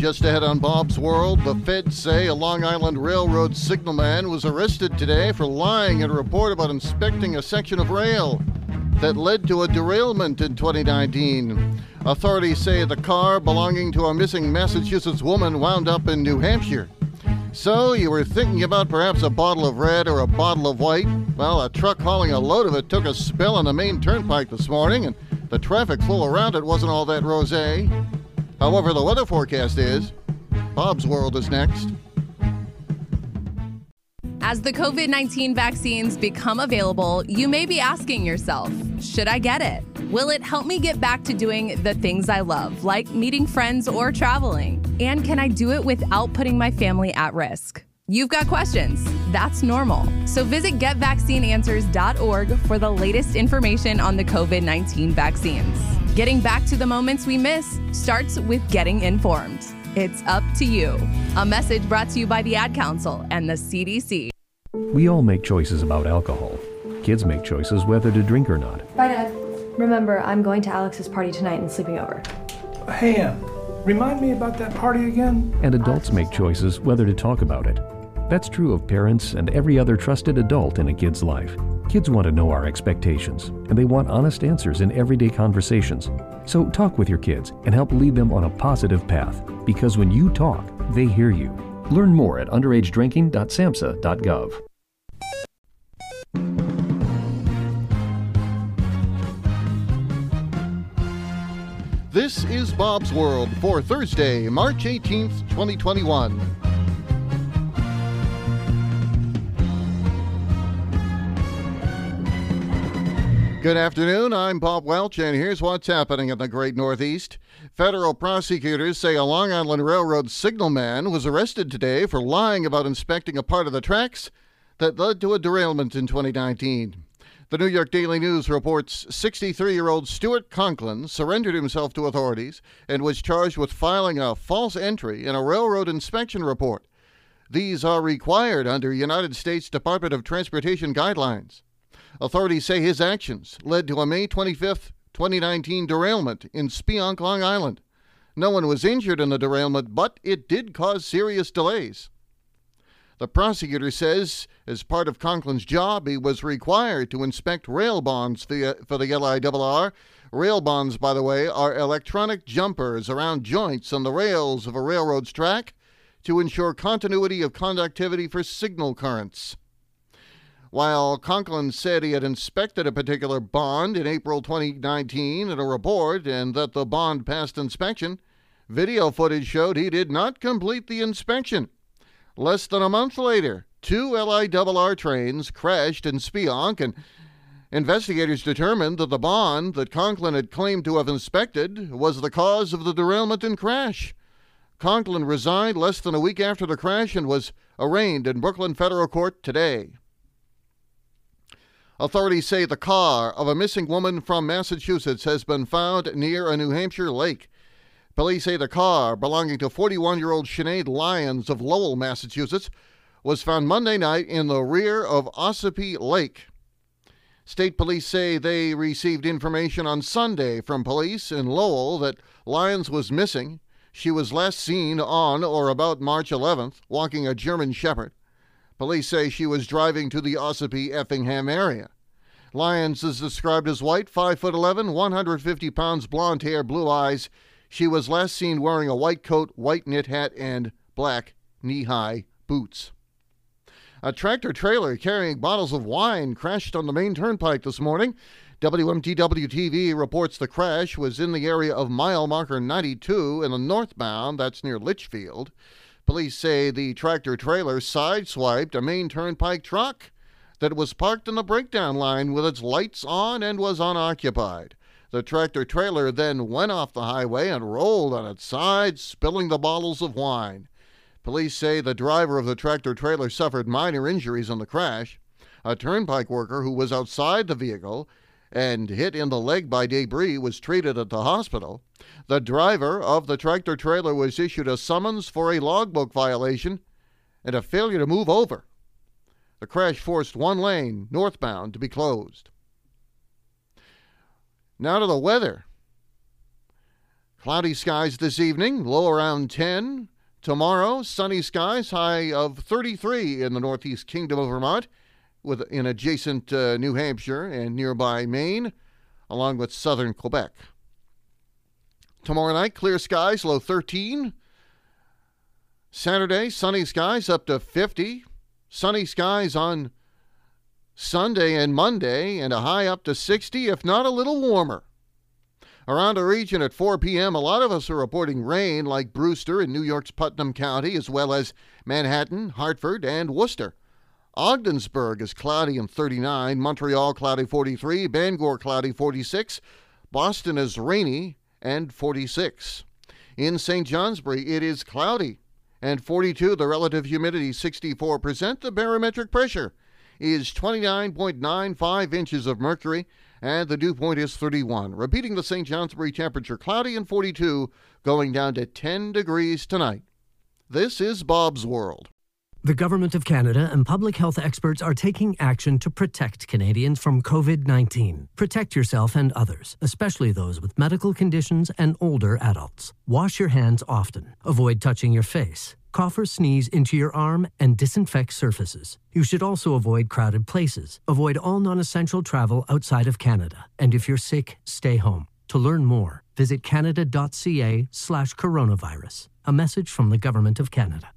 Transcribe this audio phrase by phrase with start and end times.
[0.00, 4.96] Just ahead on Bob's World, the feds say a Long Island Railroad signalman was arrested
[4.96, 8.40] today for lying in a report about inspecting a section of rail
[9.02, 11.82] that led to a derailment in 2019.
[12.06, 16.88] Authorities say the car belonging to a missing Massachusetts woman wound up in New Hampshire.
[17.52, 21.08] So, you were thinking about perhaps a bottle of red or a bottle of white?
[21.36, 24.48] Well, a truck hauling a load of it took a spill on the Maine turnpike
[24.48, 25.14] this morning, and
[25.50, 27.52] the traffic flow around it wasn't all that rose.
[28.60, 30.12] However, the weather forecast is
[30.74, 31.88] Bob's World is next.
[34.42, 38.70] As the COVID 19 vaccines become available, you may be asking yourself,
[39.00, 39.82] should I get it?
[40.10, 43.86] Will it help me get back to doing the things I love, like meeting friends
[43.86, 44.84] or traveling?
[45.00, 47.84] And can I do it without putting my family at risk?
[48.08, 49.08] You've got questions.
[49.32, 50.06] That's normal.
[50.26, 55.78] So visit getvaccineanswers.org for the latest information on the COVID 19 vaccines.
[56.14, 59.64] Getting back to the moments we miss starts with getting informed.
[59.96, 60.98] It's up to you.
[61.36, 64.30] A message brought to you by the Ad Council and the CDC.
[64.74, 66.58] We all make choices about alcohol.
[67.02, 68.80] Kids make choices whether to drink or not.
[68.96, 69.32] Bye, Dad.
[69.78, 72.22] Remember, I'm going to Alex's party tonight and sleeping over.
[72.88, 73.42] Hey, Em,
[73.84, 75.56] remind me about that party again?
[75.62, 77.78] And adults make choices whether to talk about it.
[78.30, 81.56] That's true of parents and every other trusted adult in a kid's life.
[81.88, 86.12] Kids want to know our expectations, and they want honest answers in everyday conversations.
[86.46, 90.12] So talk with your kids and help lead them on a positive path, because when
[90.12, 90.64] you talk,
[90.94, 91.50] they hear you.
[91.90, 94.52] Learn more at underagedrinking.samhsa.gov.
[102.12, 106.38] This is Bob's World for Thursday, March 18th, 2021.
[113.62, 114.32] Good afternoon.
[114.32, 117.36] I'm Bob Welch, and here's what's happening in the great Northeast.
[117.74, 123.36] Federal prosecutors say a Long Island Railroad signalman was arrested today for lying about inspecting
[123.36, 124.30] a part of the tracks
[124.78, 127.04] that led to a derailment in 2019.
[127.50, 132.62] The New York Daily News reports 63 year old Stuart Conklin surrendered himself to authorities
[132.88, 136.86] and was charged with filing a false entry in a railroad inspection report.
[137.50, 141.60] These are required under United States Department of Transportation guidelines.
[142.18, 147.80] Authorities say his actions led to a May 25, 2019 derailment in Speonk, Long Island.
[148.36, 152.08] No one was injured in the derailment, but it did cause serious delays.
[153.18, 158.44] The prosecutor says, as part of Conklin's job, he was required to inspect rail bonds
[158.44, 158.54] for
[158.96, 159.92] the LIRR.
[160.32, 164.80] Rail bonds, by the way, are electronic jumpers around joints on the rails of a
[164.80, 165.74] railroad's track
[166.22, 169.56] to ensure continuity of conductivity for signal currents.
[170.70, 176.28] While Conklin said he had inspected a particular bond in April 2019 in a report
[176.28, 178.20] and that the bond passed inspection,
[178.68, 181.70] video footage showed he did not complete the inspection.
[182.36, 186.94] Less than a month later, two LIRR trains crashed in Speonk, and
[187.72, 192.72] investigators determined that the bond that Conklin had claimed to have inspected was the cause
[192.72, 194.14] of the derailment and crash.
[194.78, 199.08] Conklin resigned less than a week after the crash and was arraigned in Brooklyn federal
[199.08, 199.90] court today.
[202.00, 206.56] Authorities say the car of a missing woman from Massachusetts has been found near a
[206.56, 207.50] New Hampshire lake.
[208.16, 212.70] Police say the car, belonging to 41 year old Sinead Lyons of Lowell, Massachusetts,
[213.22, 216.46] was found Monday night in the rear of Ossipee Lake.
[217.44, 223.12] State police say they received information on Sunday from police in Lowell that Lyons was
[223.12, 223.60] missing.
[223.92, 228.12] She was last seen on or about March 11th walking a German Shepherd.
[228.80, 231.90] Police say she was driving to the Ossipee Effingham area.
[232.54, 237.28] Lyons is described as white, 5 foot 11, 150 pounds, blonde hair, blue eyes.
[237.68, 242.24] She was last seen wearing a white coat, white knit hat, and black knee high
[242.46, 242.92] boots.
[244.02, 248.14] A tractor trailer carrying bottles of wine crashed on the Maine turnpike this morning.
[248.62, 253.58] WMTW TV reports the crash was in the area of mile marker 92 in the
[253.58, 255.52] northbound, that's near Litchfield.
[256.10, 260.10] Police say the tractor trailer sideswiped a Maine turnpike truck
[260.58, 264.74] that was parked in the breakdown line with its lights on and was unoccupied.
[265.12, 269.56] The tractor trailer then went off the highway and rolled on its side, spilling the
[269.56, 270.66] bottles of wine.
[271.22, 275.20] Police say the driver of the tractor trailer suffered minor injuries in the crash.
[275.64, 278.08] A turnpike worker who was outside the vehicle
[278.52, 281.82] and hit in the leg by debris was treated at the hospital.
[282.26, 286.80] The driver of the tractor trailer was issued a summons for a logbook violation
[287.44, 288.66] and a failure to move over.
[289.60, 292.50] The crash forced one lane, northbound, to be closed.
[294.78, 295.66] Now to the weather.
[297.42, 300.08] Cloudy skies this evening, low around 10.
[300.42, 304.88] Tomorrow, sunny skies, high of 33 in the northeast kingdom of Vermont,
[305.42, 308.72] with in adjacent uh, New Hampshire and nearby Maine,
[309.28, 310.52] along with southern Quebec.
[312.24, 314.34] Tomorrow night, clear skies, low 13.
[315.90, 318.24] Saturday, sunny skies up to 50.
[318.68, 319.90] Sunny skies on
[320.94, 324.84] Sunday and Monday, and a high up to 60, if not a little warmer.
[325.88, 329.62] Around our region at 4 p.m., a lot of us are reporting rain, like Brewster
[329.62, 331.54] in New York's Putnam County, as well as
[331.84, 333.74] Manhattan, Hartford, and Worcester.
[334.34, 339.60] Ogdensburg is cloudy and 39, Montreal cloudy 43, Bangor cloudy 46,
[340.12, 342.84] Boston is rainy and 46.
[343.36, 343.86] In St.
[343.86, 345.40] Johnsbury, it is cloudy
[345.82, 349.72] and 42, the relative humidity 64%, the barometric pressure
[350.18, 353.06] is 29.95 inches of mercury,
[353.40, 354.94] and the dew point is 31.
[354.94, 355.66] Repeating the St.
[355.66, 357.70] Johnsbury temperature, cloudy and 42,
[358.02, 360.02] going down to 10 degrees tonight.
[360.68, 362.10] This is Bob's World.
[362.62, 367.22] The Government of Canada and public health experts are taking action to protect Canadians from
[367.22, 368.28] COVID 19.
[368.36, 372.92] Protect yourself and others, especially those with medical conditions and older adults.
[373.06, 374.34] Wash your hands often.
[374.44, 378.98] Avoid touching your face cough or sneeze into your arm, and disinfect surfaces.
[379.12, 381.00] You should also avoid crowded places.
[381.08, 383.66] Avoid all non essential travel outside of Canada.
[383.78, 385.26] And if you're sick, stay home.
[385.48, 389.28] To learn more, visit canada.ca slash coronavirus.
[389.44, 391.08] A message from the Government of Canada.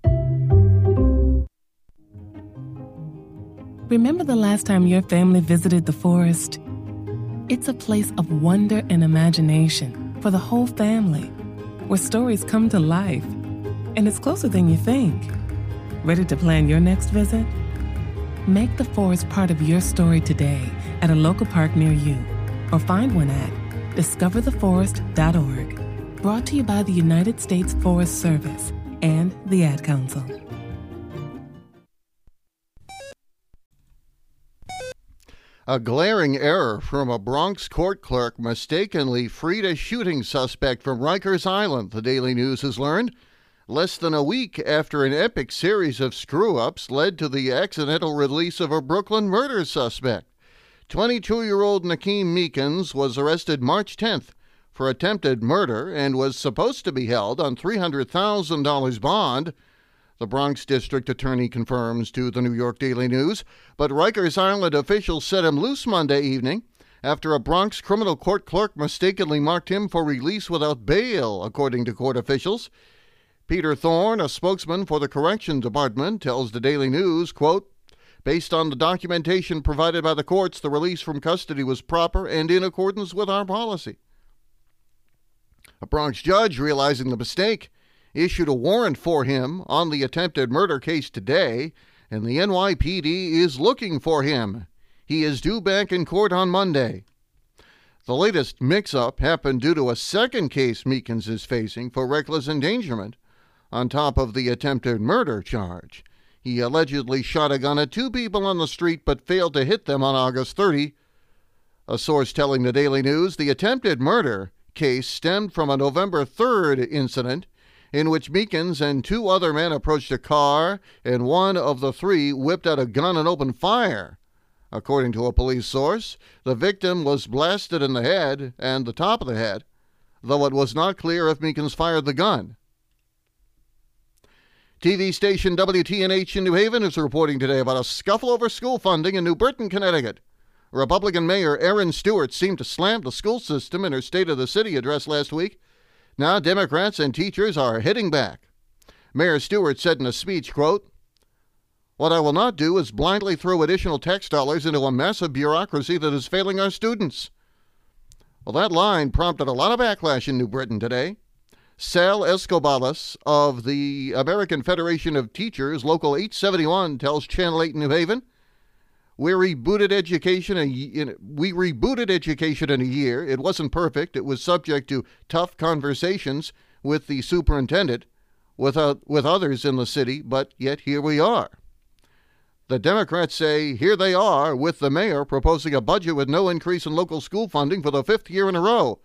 [3.89, 6.57] Remember the last time your family visited the forest?
[7.49, 11.25] It's a place of wonder and imagination for the whole family,
[11.87, 13.25] where stories come to life
[13.97, 15.29] and it's closer than you think.
[16.05, 17.45] Ready to plan your next visit?
[18.47, 20.61] Make the forest part of your story today
[21.01, 22.15] at a local park near you
[22.71, 23.51] or find one at
[23.95, 26.21] discovertheforest.org.
[26.21, 28.71] Brought to you by the United States Forest Service
[29.01, 30.23] and the Ad Council.
[35.65, 41.47] A glaring error from a Bronx court clerk mistakenly freed a shooting suspect from Rikers
[41.47, 43.15] Island, the Daily News has learned
[43.69, 48.13] less than a week after an epic series of screw ups led to the accidental
[48.13, 50.27] release of a Brooklyn murder suspect.
[50.89, 54.31] 22 year old Nakeem Meekins was arrested March 10th
[54.73, 59.53] for attempted murder and was supposed to be held on $300,000 bond.
[60.19, 63.43] The Bronx District Attorney confirms to the New York Daily News,
[63.77, 66.63] but Rikers Island officials set him loose Monday evening
[67.03, 71.93] after a Bronx criminal court clerk mistakenly marked him for release without bail, according to
[71.93, 72.69] court officials.
[73.47, 77.69] Peter Thorne, a spokesman for the Correction Department, tells the Daily News, quote,
[78.23, 82.49] Based on the documentation provided by the courts, the release from custody was proper and
[82.49, 83.97] in accordance with our policy.
[85.81, 87.69] A Bronx judge, realizing the mistake,
[88.13, 91.73] issued a warrant for him on the attempted murder case today,
[92.11, 94.67] and the NYPD is looking for him.
[95.05, 97.05] He is due back in court on Monday.
[98.05, 102.47] The latest mix up happened due to a second case Meekins is facing for reckless
[102.47, 103.15] endangerment
[103.71, 106.03] on top of the attempted murder charge.
[106.41, 109.85] He allegedly shot a gun at two people on the street but failed to hit
[109.85, 110.93] them on August 30.
[111.87, 116.85] A source telling the Daily News the attempted murder case stemmed from a November 3rd
[116.91, 117.45] incident
[117.93, 122.33] in which Meekins and two other men approached a car and one of the three
[122.33, 124.17] whipped out a gun and opened fire.
[124.71, 129.21] According to a police source, the victim was blasted in the head and the top
[129.21, 129.63] of the head,
[130.23, 132.57] though it was not clear if Meekins fired the gun.
[134.81, 139.15] TV station WTNH in New Haven is reporting today about a scuffle over school funding
[139.15, 140.19] in New Britain, Connecticut.
[140.71, 144.47] Republican Mayor Erin Stewart seemed to slam the school system in her State of the
[144.47, 145.59] City address last week.
[146.17, 148.47] Now Democrats and teachers are hitting back.
[149.13, 150.87] Mayor Stewart said in a speech, quote,
[151.97, 155.33] What I will not do is blindly throw additional tax dollars into a mess of
[155.33, 157.31] bureaucracy that is failing our students.
[158.45, 161.17] Well, that line prompted a lot of backlash in New Britain today.
[161.77, 168.21] Sal Escobalas of the American Federation of Teachers, Local 871, tells Channel 8 New Haven,
[169.17, 170.57] we rebooted education.
[170.57, 173.25] In, we rebooted education in a year.
[173.25, 174.15] It wasn't perfect.
[174.15, 178.05] It was subject to tough conversations with the superintendent,
[178.57, 181.49] with, with others in the city, but yet here we are.
[182.69, 186.85] The Democrats say here they are with the mayor proposing a budget with no increase
[186.85, 188.99] in local school funding for the fifth year in a row.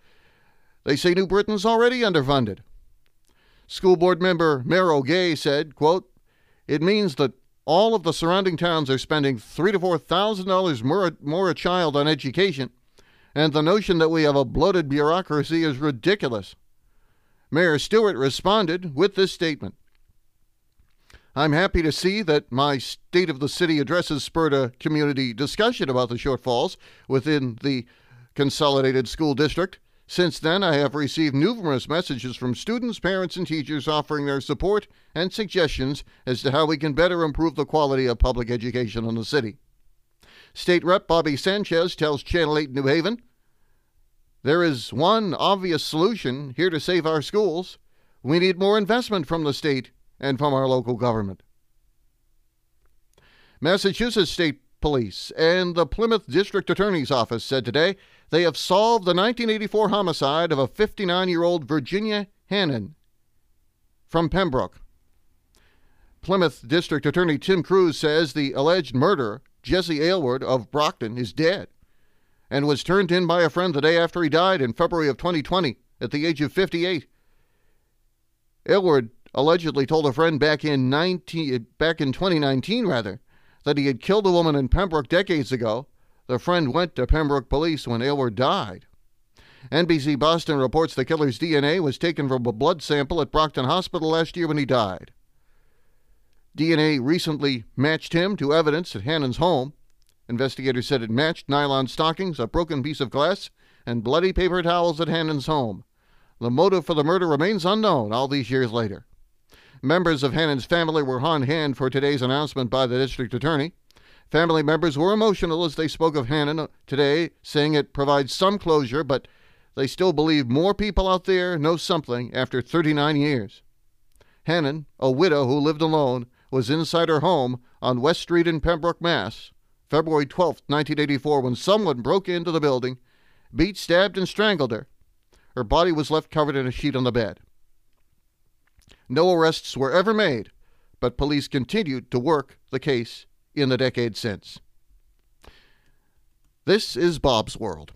[0.85, 2.59] They say New Britain's already underfunded.
[3.67, 6.09] School board member Merrill Gay said, quote,
[6.67, 7.33] It means that
[7.65, 11.55] all of the surrounding towns are spending three to four thousand dollars more more a
[11.55, 12.71] child on education,
[13.35, 16.55] and the notion that we have a bloated bureaucracy is ridiculous.
[17.51, 19.75] Mayor Stewart responded with this statement
[21.35, 25.89] I'm happy to see that my State of the City addresses spurred a community discussion
[25.89, 26.75] about the shortfalls
[27.07, 27.85] within the
[28.35, 29.79] Consolidated School District.
[30.11, 34.87] Since then, I have received numerous messages from students, parents, and teachers offering their support
[35.13, 39.13] and suggestions as to how we can better improve the quality of public education in
[39.13, 39.57] the city.
[40.51, 43.21] State Rep Bobby Sanchez tells Channel 8 New Haven
[44.41, 47.77] there is one obvious solution here to save our schools.
[48.23, 51.43] We need more investment from the state and from our local government.
[53.61, 57.97] Massachusetts State Police and the Plymouth District Attorney's Office said today
[58.29, 62.95] they have solved the 1984 homicide of a 59 year old Virginia Hannon
[64.07, 64.81] from Pembroke.
[66.21, 71.67] Plymouth District Attorney Tim Cruz says the alleged murderer, Jesse Aylward of Brockton, is dead
[72.49, 75.17] and was turned in by a friend the day after he died in February of
[75.17, 77.07] 2020 at the age of 58.
[78.65, 83.21] Aylward allegedly told a friend back in 19, back in 2019 rather
[83.65, 85.87] that he had killed a woman in Pembroke decades ago.
[86.29, 88.85] The friend went to Pembroke police when Aylward died.
[89.71, 94.09] NBC Boston reports the killer's DNA was taken from a blood sample at Brockton Hospital
[94.09, 95.09] last year when he died.
[96.55, 99.73] DNA recently matched him to evidence at Hannon's home.
[100.27, 103.49] Investigators said it matched nylon stockings, a broken piece of glass,
[103.83, 105.83] and bloody paper towels at Hannon's home.
[106.39, 109.07] The motive for the murder remains unknown all these years later.
[109.81, 113.73] Members of Hannon's family were on hand for today's announcement by the district attorney.
[114.31, 119.03] Family members were emotional as they spoke of Hannon today, saying it provides some closure,
[119.03, 119.27] but
[119.75, 123.63] they still believe more people out there know something after 39 years.
[124.43, 129.01] Hannon, a widow who lived alone, was inside her home on West Street in Pembroke,
[129.01, 129.51] Mass.
[129.89, 132.99] February 12, 1984, when someone broke into the building,
[133.55, 134.87] beat, stabbed, and strangled her.
[135.55, 137.39] Her body was left covered in a sheet on the bed.
[139.07, 140.51] No arrests were ever made,
[140.99, 143.25] but police continued to work the case
[143.55, 144.59] in the decade since.
[146.65, 147.93] This is Bob's World.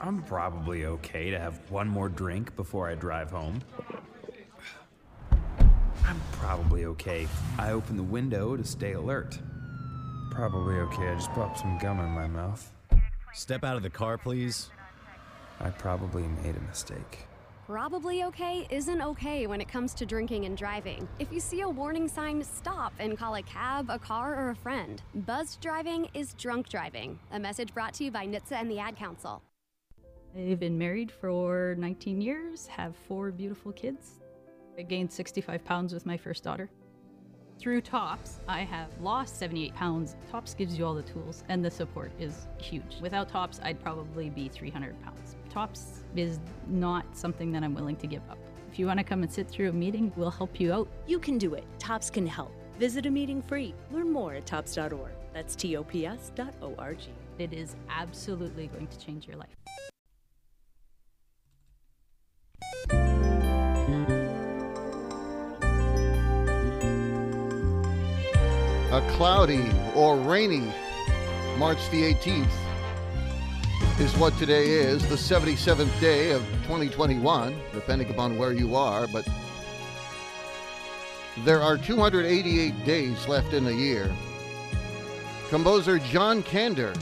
[0.00, 3.60] I'm probably okay to have one more drink before I drive home.
[6.04, 7.28] I'm probably okay.
[7.58, 9.38] I open the window to stay alert.
[10.30, 11.08] Probably okay.
[11.08, 12.72] I just popped some gum in my mouth.
[13.32, 14.70] Step out of the car, please.
[15.60, 17.26] I probably made a mistake.
[17.70, 21.08] Probably okay isn't okay when it comes to drinking and driving.
[21.20, 24.56] If you see a warning sign, stop and call a cab, a car, or a
[24.56, 25.00] friend.
[25.14, 27.16] Buzzed driving is drunk driving.
[27.30, 29.40] A message brought to you by NHTSA and the Ad Council.
[30.36, 34.18] I've been married for 19 years, have four beautiful kids.
[34.76, 36.68] I gained 65 pounds with my first daughter.
[37.60, 40.16] Through TOPS, I have lost 78 pounds.
[40.32, 42.96] TOPS gives you all the tools, and the support is huge.
[43.02, 45.36] Without TOPS, I'd probably be 300 pounds.
[45.50, 48.38] TOPS is not something that I'm willing to give up.
[48.72, 50.88] If you want to come and sit through a meeting, we'll help you out.
[51.06, 51.64] You can do it.
[51.78, 52.50] TOPS can help.
[52.78, 53.74] Visit a meeting free.
[53.90, 55.12] Learn more at tops.org.
[55.34, 56.98] That's tops.org.
[57.38, 59.89] It is absolutely going to change your life.
[69.08, 70.72] Cloudy or rainy
[71.56, 72.50] March the 18th
[74.00, 79.28] is what today is, the 77th day of 2021, depending upon where you are, but
[81.44, 84.10] there are 288 days left in the year.
[85.48, 86.96] Composer John Kander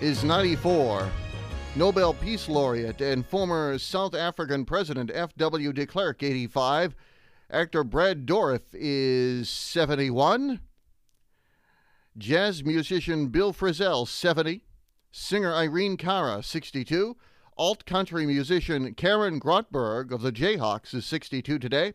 [0.00, 1.08] is 94.
[1.76, 5.72] Nobel Peace Laureate and former South African President F.W.
[5.72, 6.94] de Klerk, 85.
[7.52, 10.60] Actor Brad Dourif is 71.
[12.16, 14.64] Jazz musician Bill Frisell, 70.
[15.10, 17.14] Singer Irene Cara, 62.
[17.58, 21.92] Alt country musician Karen Grotberg of the Jayhawks is 62 today.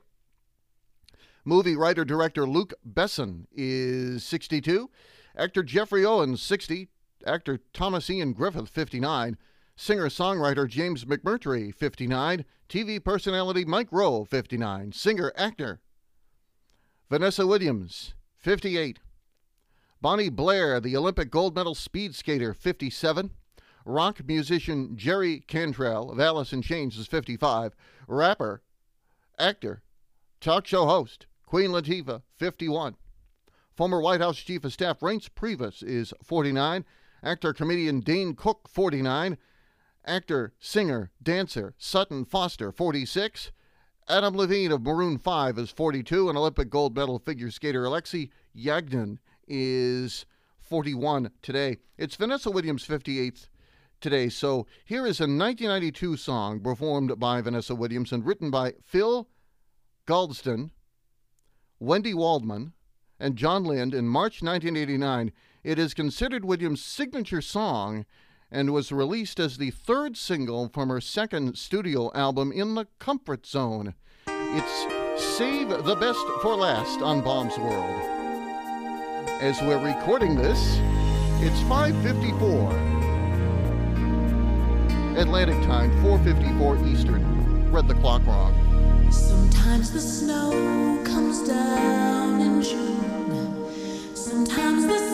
[1.43, 4.91] Movie writer director Luc Besson is 62.
[5.35, 6.87] Actor Jeffrey Owens, 60.
[7.25, 9.35] Actor Thomas Ian Griffith, 59.
[9.79, 12.46] Singer songwriter James McMurtry, 59.
[12.67, 14.91] TV personality Mike Rowe, 59.
[14.91, 15.79] Singer actor
[17.12, 19.00] Vanessa Williams, 58.
[20.01, 23.29] Bonnie Blair, the Olympic gold medal speed skater, 57.
[23.86, 27.75] Rock musician Jerry Cantrell of Alice in Chains is 55.
[28.07, 28.63] Rapper,
[29.38, 29.84] actor,
[30.41, 32.96] talk show host Queen Latifah, 51.
[33.75, 36.84] Former White House Chief of Staff Reince Priebus is 49.
[37.22, 39.38] Actor comedian Dane Cook, 49
[40.07, 43.51] actor, singer, dancer Sutton Foster, 46.
[44.09, 49.17] Adam Levine of Maroon 5 is 42, and Olympic gold medal figure skater Alexei Yagudin
[49.47, 50.25] is
[50.61, 51.77] 41 today.
[51.97, 53.49] It's Vanessa Williams' 58th
[53.99, 54.29] today.
[54.29, 59.27] So here is a 1992 song performed by Vanessa Williams and written by Phil
[60.07, 60.71] Galdston,
[61.79, 62.71] Wendy Waldman,
[63.19, 65.33] and John Lind in March 1989.
[65.63, 68.05] It is considered Williams' signature song
[68.51, 73.45] and was released as the third single from her second studio album, In the Comfort
[73.45, 73.93] Zone.
[74.27, 78.01] It's Save the Best for Last on Bob's World.
[79.41, 80.79] As we're recording this,
[81.41, 82.71] it's 554
[85.17, 87.71] Atlantic time, 454 Eastern.
[87.71, 88.53] Read the clock wrong.
[89.11, 94.15] Sometimes the snow comes down in June.
[94.15, 95.06] Sometimes the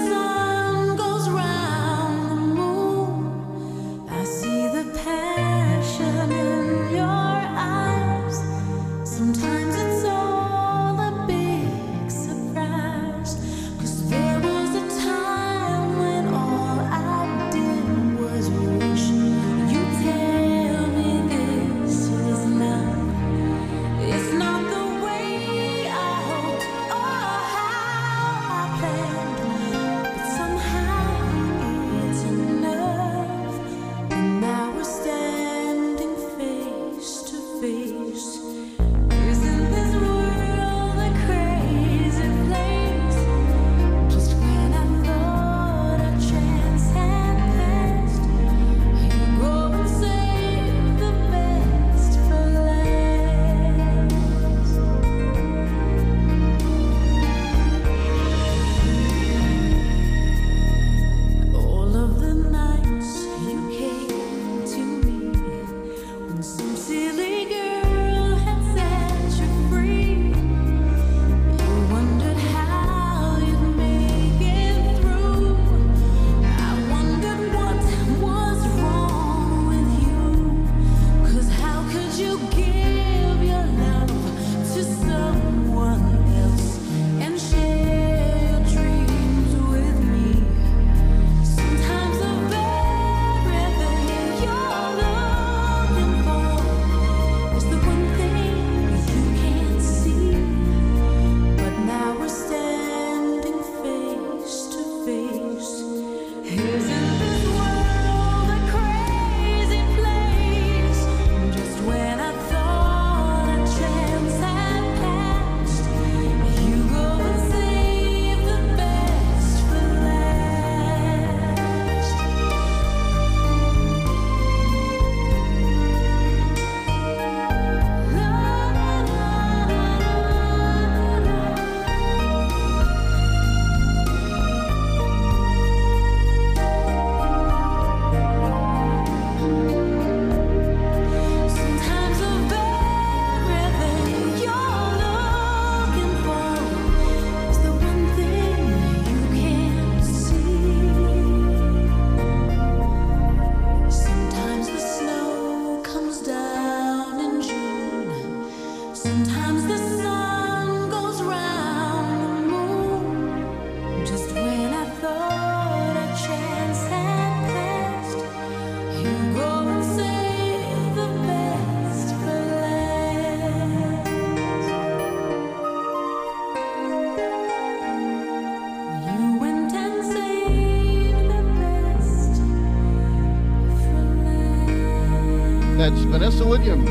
[185.83, 186.89] That's Vanessa Williams.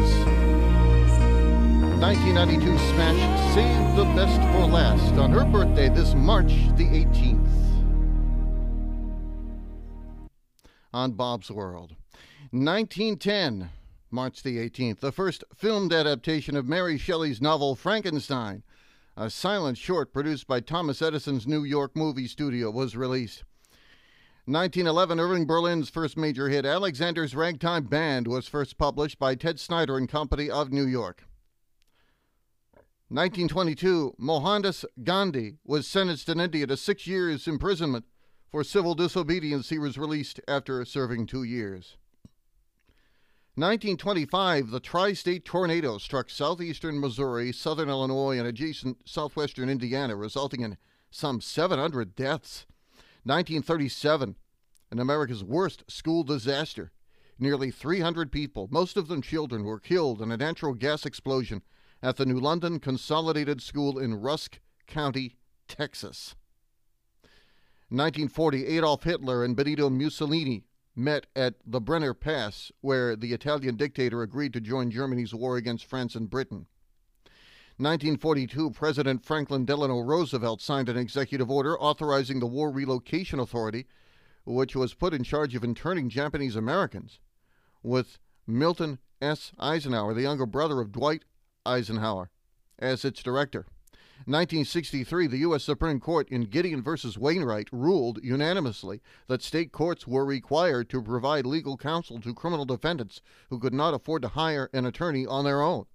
[1.98, 7.48] 1992 smash Save the Best for Last on her birthday this March the 18th.
[10.92, 11.96] On Bob's World.
[12.50, 13.70] 1910,
[14.10, 18.62] March the 18th, the first filmed adaptation of Mary Shelley's novel Frankenstein,
[19.16, 23.44] a silent short produced by Thomas Edison's New York movie studio, was released.
[24.46, 29.96] 1911, Irving Berlin's first major hit, Alexander's Ragtime Band, was first published by Ted Snyder
[29.96, 31.22] and Company of New York.
[33.08, 38.04] 1922, Mohandas Gandhi was sentenced in India to six years' imprisonment
[38.50, 39.68] for civil disobedience.
[39.68, 41.96] He was released after serving two years.
[43.54, 50.62] 1925, the tri state tornado struck southeastern Missouri, southern Illinois, and adjacent southwestern Indiana, resulting
[50.62, 50.78] in
[51.12, 52.66] some 700 deaths.
[53.24, 54.36] 1937,
[54.90, 56.92] in America's worst school disaster.
[57.38, 61.62] Nearly 300 people, most of them children, were killed in a natural gas explosion
[62.02, 65.36] at the New London Consolidated School in Rusk County,
[65.68, 66.34] Texas.
[67.88, 70.64] 1940, Adolf Hitler and Benito Mussolini
[70.96, 75.84] met at the Brenner Pass, where the Italian dictator agreed to join Germany's war against
[75.84, 76.66] France and Britain.
[77.78, 83.86] 1942, President Franklin Delano Roosevelt signed an executive order authorizing the War Relocation Authority,
[84.44, 87.18] which was put in charge of interning Japanese Americans,
[87.82, 89.52] with Milton S.
[89.58, 91.24] Eisenhower, the younger brother of Dwight
[91.64, 92.30] Eisenhower,
[92.78, 93.66] as its director.
[94.26, 95.64] 1963, the U.S.
[95.64, 96.90] Supreme Court in Gideon v.
[97.18, 103.20] Wainwright ruled unanimously that state courts were required to provide legal counsel to criminal defendants
[103.50, 105.86] who could not afford to hire an attorney on their own.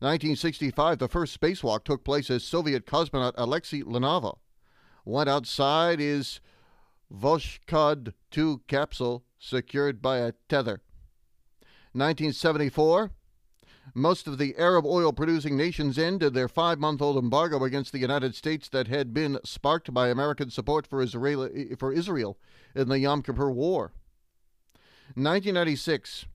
[0.00, 4.38] 1965, the first spacewalk took place as Soviet cosmonaut Alexei Leonov
[5.04, 6.40] went outside his
[7.12, 10.82] Voskhod 2 capsule secured by a tether.
[11.92, 13.10] 1974,
[13.94, 17.98] most of the Arab oil producing nations ended their five month old embargo against the
[17.98, 22.38] United States that had been sparked by American support for Israel, for Israel
[22.74, 23.92] in the Yom Kippur War.
[25.14, 26.26] 1996,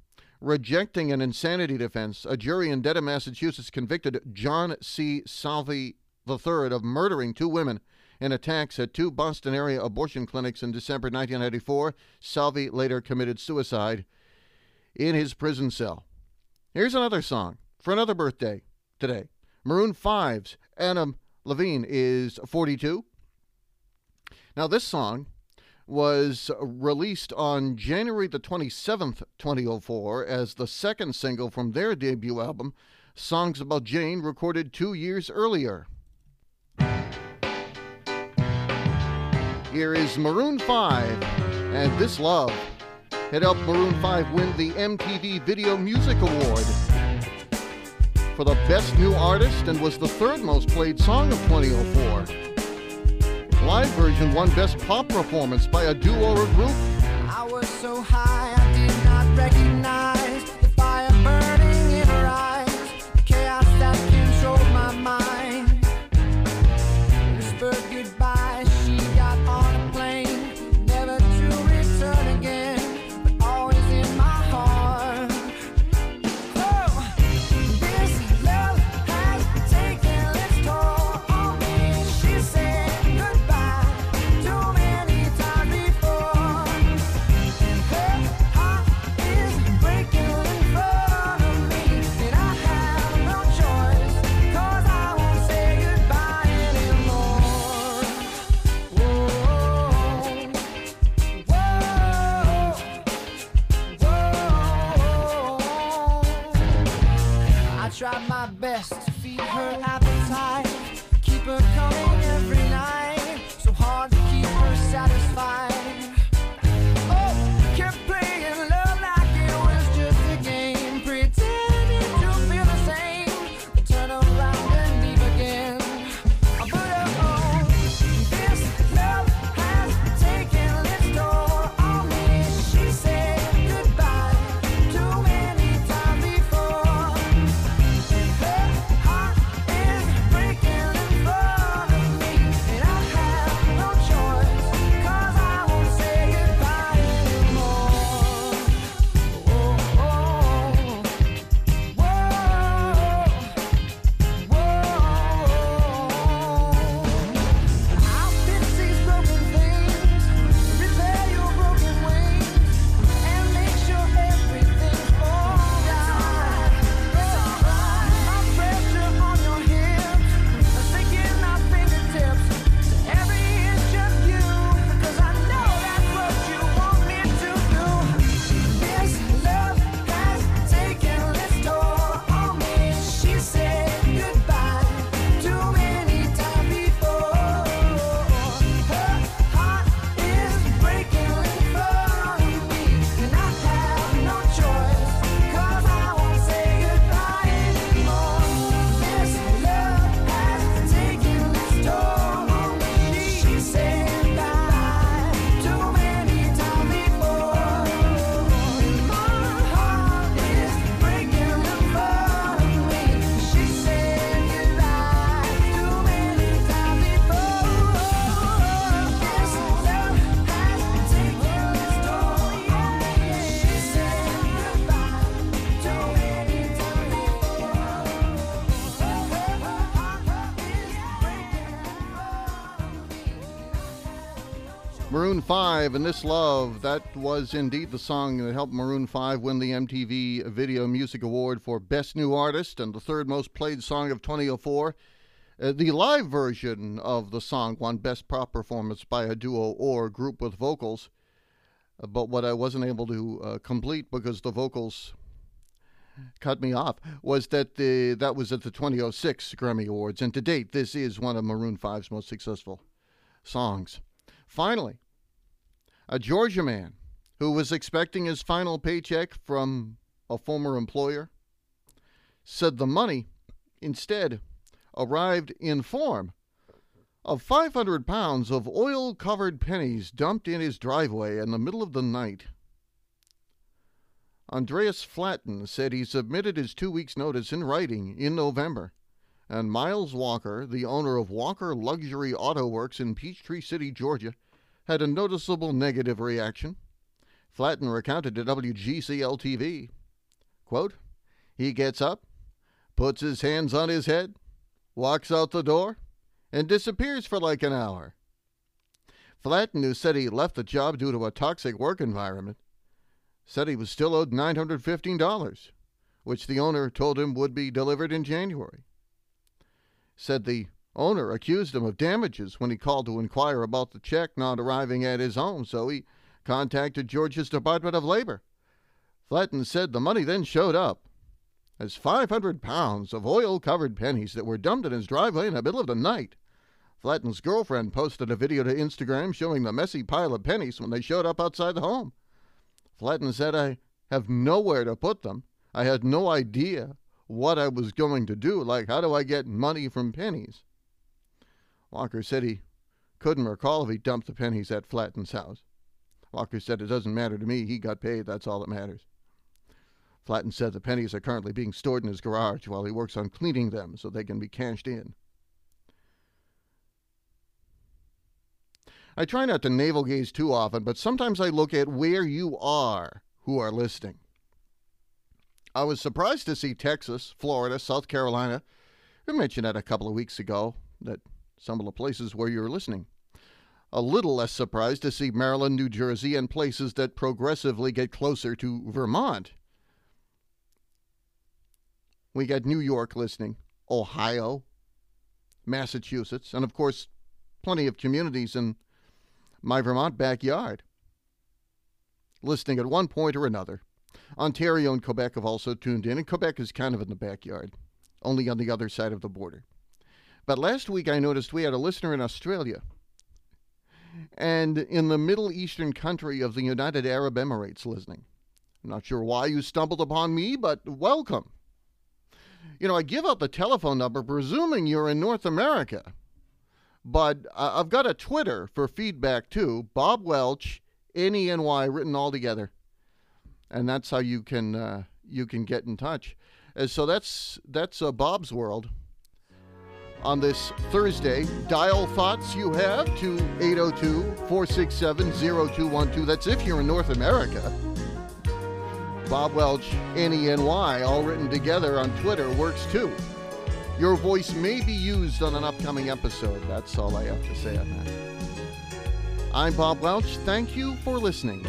[0.44, 5.24] rejecting an insanity defense, a jury in Dedham, Massachusetts convicted John C.
[5.26, 5.96] Salvi
[6.28, 7.80] III of murdering two women
[8.20, 11.96] in attacks at two Boston area abortion clinics in December 1994.
[12.20, 14.06] Salvi later committed suicide
[14.94, 16.06] in his prison cell.
[16.74, 18.64] Here's another song for another birthday
[19.00, 19.30] today.
[19.64, 23.06] Maroon 5's Adam Levine is 42.
[24.58, 25.28] Now, this song
[25.86, 32.74] was released on January the 27th, 2004, as the second single from their debut album,
[33.16, 35.88] Songs About Jane, recorded two years earlier.
[39.72, 41.24] Here is Maroon 5
[41.74, 42.54] and This Love.
[43.32, 46.66] It helped Maroon 5 win the MTV Video Music Award
[48.36, 52.43] for the Best New Artist and was the third most played song of 2004.
[53.84, 56.72] Live version won Best Pop Performance by a duo or group.
[108.04, 110.68] Tried my best to feed her appetite,
[111.22, 113.40] keep her coming every night.
[113.48, 115.73] So hard to keep her satisfied.
[235.48, 239.72] 5 and This Love, that was indeed the song that helped Maroon 5 win the
[239.72, 244.22] MTV Video Music Award for Best New Artist and the third most played song of
[244.22, 244.96] 2004.
[245.62, 250.10] Uh, the live version of the song won Best Pop Performance by a duo or
[250.10, 251.10] group with vocals.
[252.02, 255.14] Uh, but what I wasn't able to uh, complete because the vocals
[256.40, 260.42] cut me off was that the that was at the 2006 Grammy Awards, and to
[260.42, 262.82] date, this is one of Maroon 5's most successful
[263.44, 264.00] songs.
[264.48, 265.00] Finally,
[266.10, 266.94] a Georgia man
[267.40, 269.98] who was expecting his final paycheck from
[270.30, 271.30] a former employer
[272.44, 273.28] said the money
[273.82, 274.40] instead
[274.98, 276.34] arrived in form
[277.26, 281.94] of 500 pounds of oil covered pennies dumped in his driveway in the middle of
[281.94, 282.46] the night.
[284.52, 288.92] Andreas Flatten said he submitted his two weeks' notice in writing in November,
[289.48, 294.34] and Miles Walker, the owner of Walker Luxury Auto Works in Peachtree City, Georgia,
[294.88, 296.76] had a noticeable negative reaction.
[297.52, 299.90] Flatten recounted to WGCL TV,
[300.66, 300.96] quote,
[301.56, 302.26] He gets up,
[302.96, 304.36] puts his hands on his head,
[304.96, 305.98] walks out the door,
[306.52, 308.16] and disappears for like an hour.
[309.42, 312.58] Flatten, who said he left the job due to a toxic work environment,
[313.46, 315.72] said he was still owed $915,
[316.24, 318.86] which the owner told him would be delivered in January.
[320.16, 324.32] Said the owner accused him of damages when he called to inquire about the check
[324.38, 326.04] not arriving at his home, so he
[326.44, 328.44] contacted Georgia's Department of Labor.
[329.28, 331.08] Flatten said the money then showed up
[331.80, 335.64] as 500 pounds of oil covered pennies that were dumped in his driveway in the
[335.64, 336.36] middle of the night.
[337.00, 341.02] Flatten's girlfriend posted a video to Instagram showing the messy pile of pennies when they
[341.02, 342.14] showed up outside the home.
[342.98, 343.80] Flatten said, I
[344.12, 345.44] have nowhere to put them.
[345.74, 346.96] I had no idea
[347.28, 348.64] what I was going to do.
[348.64, 350.64] Like, how do I get money from pennies?
[351.94, 352.62] Walker said he
[353.20, 355.62] couldn't recall if he dumped the pennies at Flatten's house.
[356.32, 357.68] Walker said, It doesn't matter to me.
[357.68, 358.26] He got paid.
[358.26, 359.02] That's all that matters.
[360.26, 363.30] Flatten said the pennies are currently being stored in his garage while he works on
[363.30, 365.14] cleaning them so they can be cashed in.
[369.16, 372.58] I try not to navel gaze too often, but sometimes I look at where you
[372.58, 374.18] are who are listening.
[375.76, 378.64] I was surprised to see Texas, Florida, South Carolina.
[379.28, 381.20] We mentioned that a couple of weeks ago, that
[381.58, 383.06] some of the places where you're listening.
[383.92, 388.56] A little less surprised to see Maryland, New Jersey, and places that progressively get closer
[388.56, 389.52] to Vermont.
[392.34, 393.58] We got New York listening,
[393.92, 394.64] Ohio,
[395.66, 397.08] Massachusetts, and of course,
[397.62, 398.76] plenty of communities in
[399.62, 400.84] my Vermont backyard.
[402.42, 403.82] Listening at one point or another.
[404.38, 407.72] Ontario and Quebec have also tuned in, and Quebec is kind of in the backyard,
[408.24, 409.64] only on the other side of the border.
[410.46, 412.82] But last week I noticed we had a listener in Australia
[414.38, 418.26] and in the Middle Eastern country of the United Arab Emirates listening.
[418.84, 421.50] I'm not sure why you stumbled upon me, but welcome.
[422.80, 426.14] You know, I give out the telephone number presuming you're in North America.
[427.06, 429.88] But uh, I've got a Twitter for feedback too.
[429.94, 430.82] Bob Welch,
[431.16, 432.72] N E N Y, written all together,
[433.70, 436.38] and that's how you can uh, you can get in touch.
[436.76, 438.90] And so that's that's uh, Bob's world.
[440.24, 446.26] On this Thursday, dial thoughts you have to 802 467 0212.
[446.26, 447.74] That's if you're in North America.
[449.30, 453.12] Bob Welch, N E N Y, all written together on Twitter, works too.
[454.00, 456.62] Your voice may be used on an upcoming episode.
[456.70, 458.14] That's all I have to say on that.
[459.54, 460.38] I'm Bob Welch.
[460.38, 461.66] Thank you for listening.